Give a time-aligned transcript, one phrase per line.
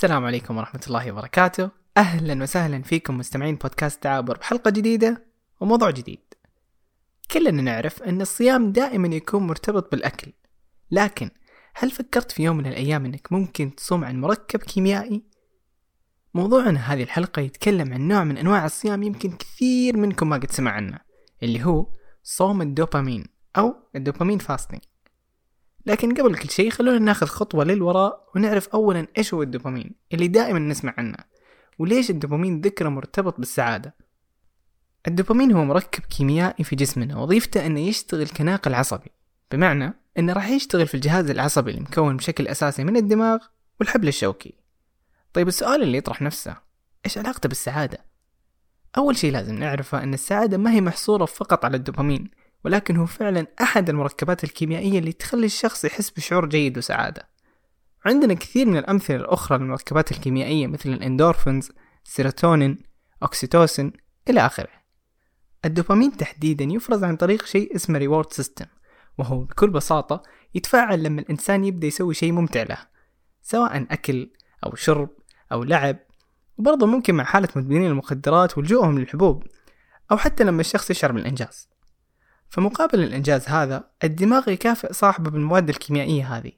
[0.00, 1.70] السلام عليكم ورحمة الله وبركاته.
[1.96, 5.26] أهلا وسهلا فيكم مستمعين بودكاست تعابر بحلقة جديدة
[5.60, 6.20] وموضوع جديد.
[7.30, 10.32] كلنا نعرف أن الصيام دائما يكون مرتبط بالأكل.
[10.90, 11.30] لكن
[11.74, 15.22] هل فكرت في يوم من الأيام أنك ممكن تصوم عن مركب كيميائي؟
[16.34, 20.70] موضوعنا هذه الحلقة يتكلم عن نوع من أنواع الصيام يمكن كثير منكم ما قد سمع
[20.70, 20.98] عنه
[21.42, 21.86] اللي هو
[22.22, 23.24] صوم الدوبامين
[23.56, 24.80] أو الدوبامين فاستنج
[25.86, 30.58] لكن قبل كل شيء خلونا ناخذ خطوة للوراء ونعرف أولا إيش هو الدوبامين اللي دائما
[30.58, 31.16] نسمع عنه
[31.78, 33.94] وليش الدوبامين ذكره مرتبط بالسعادة؟
[35.08, 39.10] الدوبامين هو مركب كيميائي في جسمنا وظيفته أنه يشتغل كناقل عصبي.
[39.52, 43.38] بمعنى أنه راح يشتغل في الجهاز العصبي المكون بشكل أساسي من الدماغ
[43.80, 44.54] والحبل الشوكي.
[45.32, 46.56] طيب السؤال اللي يطرح نفسه
[47.04, 47.98] إيش علاقته بالسعادة؟
[48.96, 52.30] أول شيء لازم نعرفه أن السعادة ما هي محصورة فقط على الدوبامين.
[52.64, 57.28] ولكن هو فعلا أحد المركبات الكيميائية اللي تخلي الشخص يحس بشعور جيد وسعادة.
[58.04, 61.72] عندنا كثير من الأمثلة الأخرى للمركبات الكيميائية مثل الإندورفينز،
[62.04, 62.78] سيروتونين،
[63.22, 63.92] أكسيتوسين
[64.28, 64.80] إلى آخره.
[65.64, 68.66] الدوبامين تحديدا يفرز عن طريق شيء اسمه reward system
[69.18, 70.22] وهو بكل بساطة
[70.54, 72.78] يتفاعل لما الإنسان يبدأ يسوي شيء ممتع له
[73.42, 74.30] سواء أكل
[74.66, 75.10] أو شرب
[75.52, 75.96] أو لعب
[76.58, 79.44] وبرضه ممكن مع حالة مدمنين المخدرات ولجوءهم للحبوب
[80.12, 81.68] أو حتى لما الشخص يشعر بالإنجاز
[82.50, 86.52] فمقابل الإنجاز هذا الدماغ يكافئ صاحبه بالمواد الكيميائية هذه.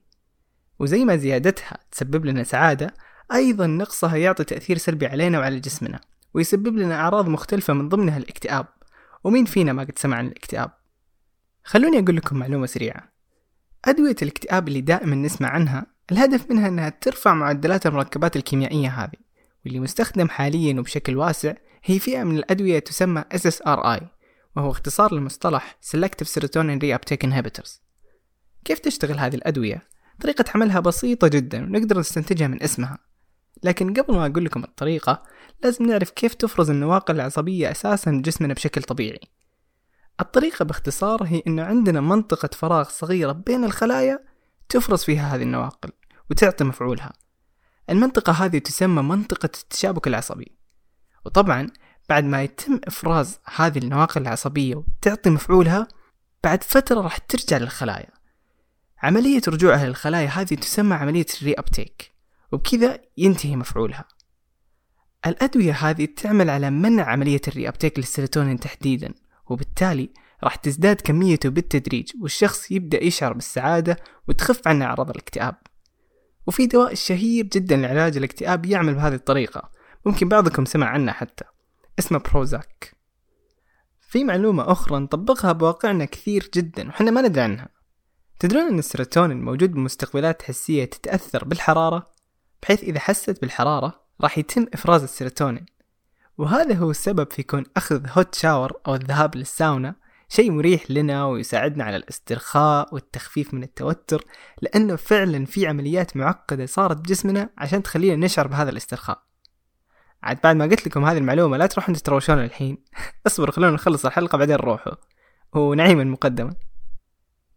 [0.78, 2.94] وزي ما زيادتها تسبب لنا سعادة
[3.32, 6.00] أيضا نقصها يعطي تأثير سلبي علينا وعلى جسمنا
[6.34, 8.66] ويسبب لنا أعراض مختلفة من ضمنها الاكتئاب.
[9.24, 10.70] ومين فينا ما قد سمع عن الاكتئاب؟
[11.64, 13.12] خلوني أقول لكم معلومة سريعة.
[13.84, 19.18] أدوية الاكتئاب اللي دائما نسمع عنها الهدف منها أنها ترفع معدلات المركبات الكيميائية هذه
[19.64, 21.54] واللي مستخدم حاليا وبشكل واسع
[21.84, 24.02] هي فئة من الأدوية تسمى SSRI
[24.56, 27.70] وهو اختصار لمصطلح Selective Serotonin Reuptake Inhibitors.
[28.64, 29.82] كيف تشتغل هذه الأدوية؟
[30.20, 32.98] طريقة عملها بسيطة جدا ونقدر نستنتجها من اسمها.
[33.62, 35.22] لكن قبل ما أقول لكم الطريقة
[35.64, 39.20] لازم نعرف كيف تفرز النواقل العصبية أساسا جسمنا بشكل طبيعي.
[40.20, 44.24] الطريقة باختصار هي أنه عندنا منطقة فراغ صغيرة بين الخلايا
[44.68, 45.90] تفرز فيها هذه النواقل
[46.30, 47.12] وتعطي مفعولها.
[47.90, 50.56] المنطقة هذه تسمى منطقة التشابك العصبي.
[51.24, 51.66] وطبعا
[52.12, 55.88] بعد ما يتم إفراز هذه النواقل العصبية وتعطي مفعولها
[56.44, 58.10] بعد فترة راح ترجع للخلايا.
[59.02, 62.12] عملية رجوعها للخلايا هذه تسمى عملية ال reuptake
[62.52, 64.04] وبكذا ينتهي مفعولها.
[65.26, 69.14] الأدوية هذه تعمل على منع عملية ال reuptake للسيروتونين تحديدا
[69.46, 70.10] وبالتالي
[70.44, 73.96] راح تزداد كميته بالتدريج والشخص يبدأ يشعر بالسعادة
[74.28, 75.54] وتخف عنه أعراض الاكتئاب.
[76.46, 79.70] وفي دواء شهير جدا لعلاج الاكتئاب يعمل بهذه الطريقة
[80.06, 81.51] ممكن بعضكم سمع عنه حتى.
[81.98, 83.02] اسمه Prozac
[84.12, 87.68] في معلومة أخرى نطبقها بواقعنا كثير جدا وحنا ما ندري عنها.
[88.38, 92.10] تدرون أن السيروتونين موجود بمستقبلات حسية تتأثر بالحرارة؟
[92.62, 95.66] بحيث إذا حست بالحرارة راح يتم إفراز السيروتونين.
[96.38, 99.94] وهذا هو السبب في كون أخذ هوت شاور أو الذهاب للساونا
[100.28, 104.24] شيء مريح لنا ويساعدنا على الاسترخاء والتخفيف من التوتر
[104.62, 109.22] لأنه فعلا في عمليات معقدة صارت بجسمنا عشان تخلينا نشعر بهذا الاسترخاء.
[110.22, 112.78] عاد بعد ما قلت لكم هذه المعلومة لا تروحون تتروشون الحين.
[113.26, 114.92] اصبروا خلونا نخلص الحلقة بعدين نروحوا
[115.54, 116.54] ونعيما مقدما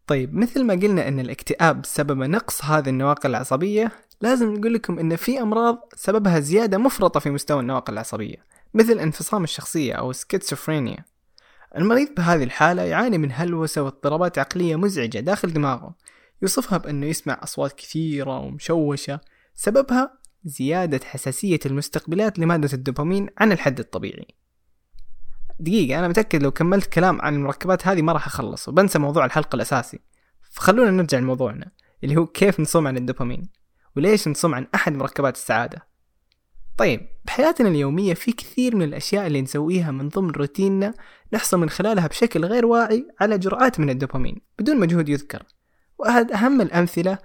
[0.08, 5.16] طيب مثل ما قلنا إن الاكتئاب سبب نقص هذه النواقل العصبية لازم نقول لكم إن
[5.16, 8.38] في أمراض سببها زيادة مفرطة في مستوى النواقل العصبية
[8.74, 11.06] مثل انفصام الشخصية أو سكيتسوفرينيا
[11.78, 15.96] المريض بهذه الحالة يعاني من هلوسة واضطرابات عقلية مزعجة داخل دماغه.
[16.42, 19.20] يوصفها بأنه يسمع أصوات كثيرة ومشوشة.
[19.56, 24.28] سببها زيادة حساسية المستقبلات لمادة الدوبامين عن الحد الطبيعي.
[25.60, 29.56] دقيقة أنا متأكد لو كملت كلام عن المركبات هذه ما راح أخلص وبنسى موضوع الحلقة
[29.56, 30.00] الأساسي.
[30.52, 31.72] فخلونا نرجع لموضوعنا
[32.04, 33.50] اللي هو كيف نصوم عن الدوبامين
[33.96, 35.88] وليش نصوم عن أحد مركبات السعادة.
[36.78, 40.94] طيب بحياتنا اليومية في كثير من الأشياء اللي نسويها من ضمن روتيننا
[41.34, 45.44] نحصل من خلالها بشكل غير واعي على جرعات من الدوبامين بدون مجهود يذكر.
[45.98, 47.18] وأحد أهم الأمثلة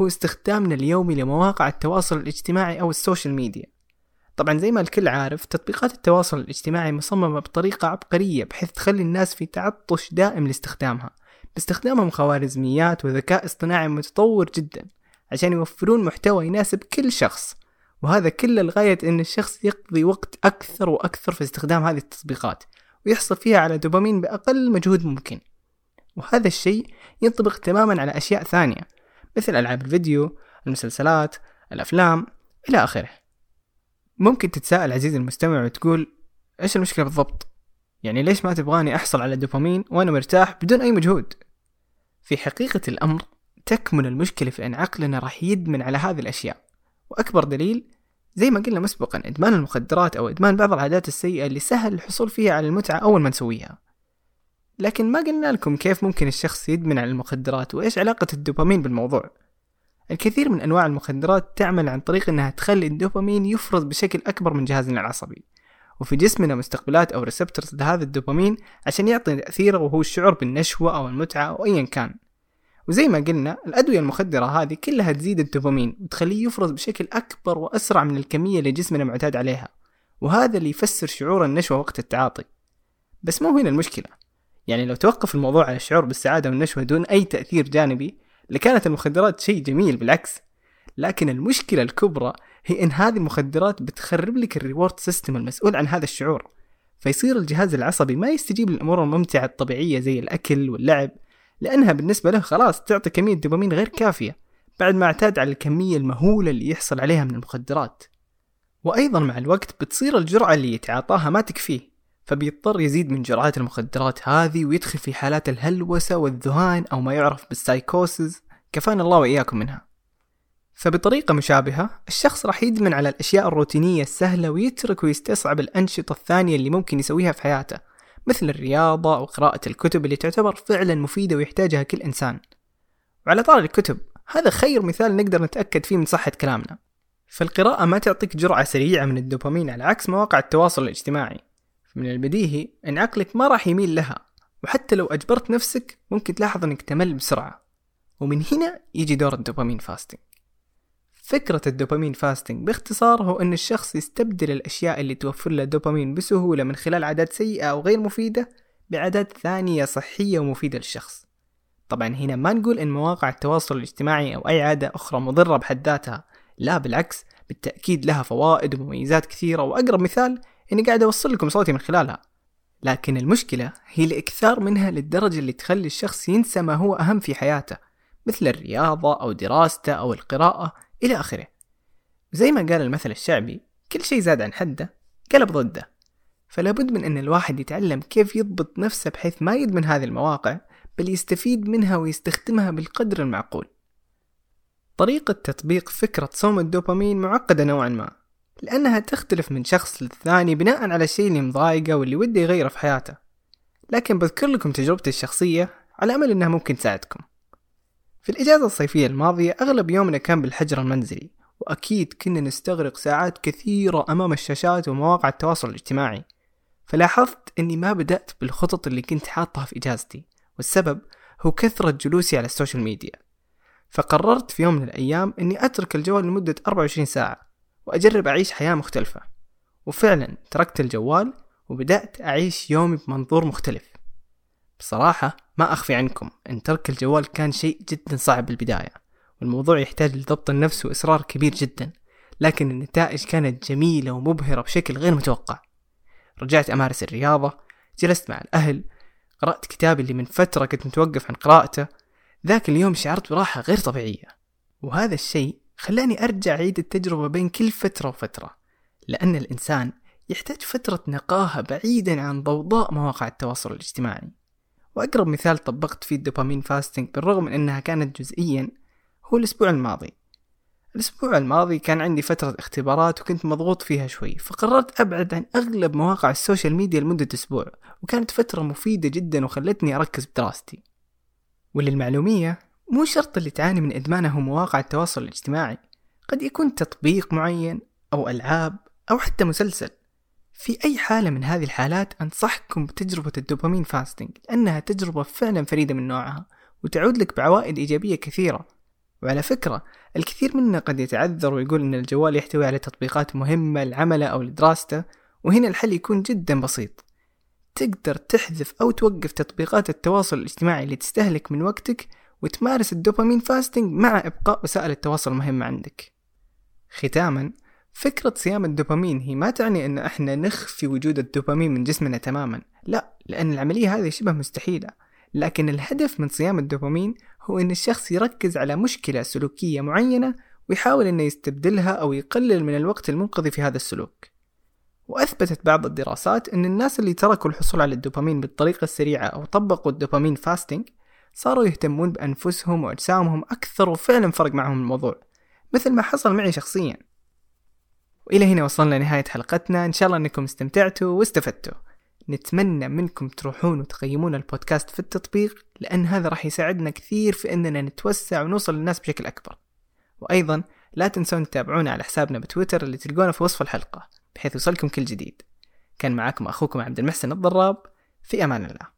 [0.00, 3.64] هو استخدامنا اليومي لمواقع التواصل الاجتماعي أو ال social media.
[4.36, 9.46] طبعا زي ما الكل عارف تطبيقات التواصل الاجتماعي مصممة بطريقة عبقرية بحيث تخلي الناس في
[9.46, 11.10] تعطش دائم لاستخدامها.
[11.54, 14.84] باستخدامهم خوارزميات وذكاء اصطناعي متطور جدا
[15.32, 17.54] عشان يوفرون محتوى يناسب كل شخص.
[18.02, 22.64] وهذا كله لغاية أن الشخص يقضي وقت أكثر وأكثر في استخدام هذه التطبيقات
[23.06, 25.40] ويحصل فيها على دوبامين بأقل مجهود ممكن.
[26.16, 26.86] وهذا الشيء
[27.22, 28.97] ينطبق تماما على أشياء ثانية.
[29.38, 31.36] مثل ألعاب الفيديو المسلسلات
[31.72, 32.26] الأفلام
[32.68, 33.08] إلى آخره
[34.18, 36.12] ممكن تتساءل عزيزي المستمع وتقول
[36.62, 37.46] إيش المشكلة بالضبط؟
[38.02, 41.34] يعني ليش ما تبغاني أحصل على الدوبامين وأنا مرتاح بدون أي مجهود؟
[42.22, 43.22] في حقيقة الأمر
[43.66, 46.56] تكمن المشكلة في أن عقلنا راح يدمن على هذه الأشياء
[47.10, 47.84] وأكبر دليل
[48.34, 52.52] زي ما قلنا مسبقا إدمان المخدرات أو إدمان بعض العادات السيئة اللي سهل الحصول فيها
[52.52, 53.78] على المتعة أول ما نسويها
[54.78, 59.30] لكن ما قلنا لكم كيف ممكن الشخص يدمن على المخدرات وإيش علاقة الدوبامين بالموضوع.
[60.10, 65.00] الكثير من أنواع المخدرات تعمل عن طريق أنها تخلي الدوبامين يفرز بشكل أكبر من جهازنا
[65.00, 65.44] العصبي.
[66.00, 71.44] وفي جسمنا مستقبلات أو ريسبتورز لهذا الدوبامين عشان يعطي تأثيره وهو الشعور بالنشوة أو المتعة
[71.44, 72.14] أو أيا كان.
[72.88, 78.16] وزي ما قلنا الأدوية المخدرة هذه كلها تزيد الدوبامين وتخليه يفرز بشكل أكبر وأسرع من
[78.16, 79.68] الكمية اللي جسمنا معتاد عليها.
[80.20, 82.44] وهذا اللي يفسر شعور النشوة وقت التعاطي.
[83.22, 84.18] بس مو هنا المشكلة.
[84.68, 88.18] يعني لو توقف الموضوع على الشعور بالسعادة والنشوة دون أي تأثير جانبي
[88.50, 90.40] لكانت المخدرات شيء جميل بالعكس.
[90.98, 92.32] لكن المشكلة الكبرى
[92.66, 96.48] هي إن هذه المخدرات بتخرب لك ال reward system المسؤول عن هذا الشعور.
[97.00, 101.10] فيصير الجهاز العصبي ما يستجيب للأمور الممتعة الطبيعية زي الأكل واللعب
[101.60, 104.36] لأنها بالنسبة له خلاص تعطي كمية دوبامين غير كافية
[104.80, 108.04] بعد ما اعتاد على الكمية المهولة اللي يحصل عليها من المخدرات.
[108.84, 111.97] وأيضا مع الوقت بتصير الجرعة اللي يتعاطاها ما تكفيه.
[112.28, 118.42] فبيضطر يزيد من جرعات المخدرات هذه ويدخل في حالات الهلوسة والذهان أو ما يعرف بالسايكوسز
[118.72, 119.86] كفانا الله وإياكم منها.
[120.74, 126.98] فبطريقة مشابهة الشخص راح يدمن على الأشياء الروتينية السهلة ويترك ويستصعب الأنشطة الثانية اللي ممكن
[126.98, 127.78] يسويها في حياته
[128.26, 132.40] مثل الرياضة أو قراءة الكتب اللي تعتبر فعلا مفيدة ويحتاجها كل إنسان.
[133.26, 136.78] وعلى طار الكتب هذا خير مثال نقدر نتأكد فيه من صحة كلامنا.
[137.28, 141.47] فالقراءة ما تعطيك جرعة سريعة من الدوبامين على عكس مواقع التواصل الاجتماعي.
[141.98, 144.18] من البديهي أن عقلك ما راح يميل لها
[144.64, 147.62] وحتى لو أجبرت نفسك ممكن تلاحظ أنك تمل بسرعة.
[148.20, 150.20] ومن هنا يجي دور ال dopamine fasting
[151.14, 156.64] فكرة ال dopamine fasting باختصار هو أن الشخص يستبدل الأشياء اللي توفر له دوبامين بسهولة
[156.64, 158.48] من خلال عادات سيئة أو غير مفيدة
[158.90, 161.26] بعادات ثانية صحية ومفيدة للشخص.
[161.88, 166.24] طبعا هنا ما نقول أن مواقع التواصل الاجتماعي أو أي عادة أخرى مضرة بحد ذاتها
[166.58, 169.62] لا بالعكس بالتأكيد لها فوائد ومميزات كثيرة.
[169.62, 170.40] وأقرب مثال
[170.72, 172.22] إني قاعد أوصل لكم صوتي من خلالها.
[172.82, 177.76] لكن المشكلة هي الإكثار منها للدرجة اللي تخلي الشخص ينسى ما هو أهم في حياته
[178.26, 180.72] مثل الرياضة أو دراسته أو القراءة
[181.02, 181.46] إلى آخره.
[182.32, 183.60] زي ما قال المثل الشعبي
[183.92, 184.94] كل شيء زاد عن حده
[185.32, 185.90] قلب ضده.
[186.48, 190.60] فلا بد من أن الواحد يتعلم كيف يضبط نفسه بحيث ما يدمن هذه المواقع
[190.98, 193.68] بل يستفيد منها ويستخدمها بالقدر المعقول.
[194.96, 198.17] طريقة تطبيق فكرة صوم الدوبامين معقدة نوعا ما.
[198.62, 203.14] لأنها تختلف من شخص للثاني بناء على الشيء اللي مضايقه واللي وده يغيره في حياته.
[203.90, 207.20] لكن بذكر لكم تجربتي الشخصية على أمل أنها ممكن تساعدكم.
[208.22, 214.32] في الإجازة الصيفية الماضية أغلب يومنا كان بالحجر المنزلي وأكيد كنا نستغرق ساعات كثيرة أمام
[214.32, 216.24] الشاشات ومواقع التواصل الاجتماعي.
[216.86, 220.24] فلاحظت أني ما بدأت بالخطط اللي كنت حاطها في إجازتي
[220.56, 221.00] والسبب
[221.42, 223.12] هو كثرة جلوسي على ال social media.
[223.90, 227.47] فقررت في يوم من الأيام أني أترك الجوال لمدة 24 ساعة.
[227.88, 229.20] وأجرب أعيش حياة مختلفة.
[229.86, 231.32] وفعلا تركت الجوال
[231.68, 233.92] وبدأت أعيش يومي بمنظور مختلف.
[234.80, 238.92] بصراحة ما أخفي عنكم أن ترك الجوال كان شيء جدا صعب بالبداية
[239.40, 241.92] والموضوع يحتاج لضبط النفس وإصرار كبير جدا
[242.40, 245.62] لكن النتائج كانت جميلة ومبهرة بشكل غير متوقع.
[246.42, 247.58] رجعت أمارس الرياضة
[247.98, 248.84] جلست مع الأهل
[249.42, 251.86] قرأت كتابي اللي من فترة كنت متوقف عن قراءته
[252.46, 254.38] ذاك اليوم شعرت براحة غير طبيعية.
[254.82, 258.50] وهذا الشيء خلاني أرجع أعيد التجربة بين كل فترة وفترة
[259.08, 259.92] لأن الإنسان
[260.28, 264.30] يحتاج فترة نقاهة بعيدا عن ضوضاء مواقع التواصل الاجتماعي.
[264.94, 268.68] وأقرب مثال طبقت فيه ال dopamine fasting بالرغم من أنها كانت جزئيا
[269.26, 270.12] هو الأسبوع الماضي.
[270.94, 276.30] الأسبوع الماضي كان عندي فترة اختبارات وكنت مضغوط فيها شوي فقررت أبعد عن أغلب مواقع
[276.30, 280.82] ال social media لمدة أسبوع وكانت فترة مفيدة جدا وخلتني أركز بدراستي.
[281.74, 285.78] وللمعلومية مو شرط اللي تعاني من إدمانه مواقع التواصل الاجتماعي.
[286.28, 287.80] قد يكون تطبيق معين
[288.12, 288.76] أو ألعاب
[289.10, 289.88] أو حتى مسلسل.
[290.52, 296.08] في أي حالة من هذه الحالات أنصحكم بتجربة الدوبامين فاستنج لأنها تجربة فعلا فريدة من
[296.08, 296.46] نوعها
[296.84, 298.68] وتعود لك بعوائد إيجابية كثيرة.
[299.22, 299.84] وعلى فكرة
[300.16, 305.04] الكثير منا قد يتعذر ويقول أن الجوال يحتوي على تطبيقات مهمة لعمله أو لدراسته
[305.44, 307.04] وهنا الحل يكون جدا بسيط.
[307.74, 312.08] تقدر تحذف أو توقف تطبيقات التواصل الاجتماعي اللي تستهلك من وقتك
[312.42, 316.12] وتمارس الدوبامين فاستنج مع إبقاء وسائل التواصل المهمة عندك.
[316.90, 317.52] ختاما
[317.92, 322.62] فكرة صيام الدوبامين هي ما تعني أن إحنا نخفي وجود الدوبامين من جسمنا تماما.
[322.86, 324.88] لا لأن العملية هذه شبه مستحيلة.
[325.34, 330.34] لكن الهدف من صيام الدوبامين هو أن الشخص يركز على مشكلة سلوكية معينة
[330.68, 334.26] ويحاول أنه يستبدلها أو يقلل من الوقت المنقضي في هذا السلوك.
[335.08, 340.34] وأثبتت بعض الدراسات أن الناس اللي تركوا الحصول على الدوبامين بالطريقة السريعة أو طبقوا الدوبامين
[340.34, 340.88] فاستنج
[341.34, 345.20] صاروا يهتمون بأنفسهم وأجسامهم أكثر وفعلا فرق معهم الموضوع.
[345.74, 346.96] مثل ما حصل معي شخصيا.
[348.26, 349.84] وإلى هنا وصلنا لنهاية حلقتنا.
[349.84, 351.74] إن شاء الله أنكم استمتعتوا واستفدتوا.
[352.28, 358.42] نتمنى منكم تروحون وتقيمون البودكاست في التطبيق لأن هذا راح يساعدنا كثير في أننا نتوسع
[358.42, 359.58] ونوصل للناس بشكل أكبر.
[360.20, 365.04] وأيضا لا تنسون تتابعونا على حسابنا بتويتر اللي تلقونه في وصف الحلقة بحيث يوصلكم كل
[365.04, 365.42] جديد.
[365.98, 367.76] كان معكم أخوكم عبد المحسن الضراب.
[368.22, 368.97] في أمان الله.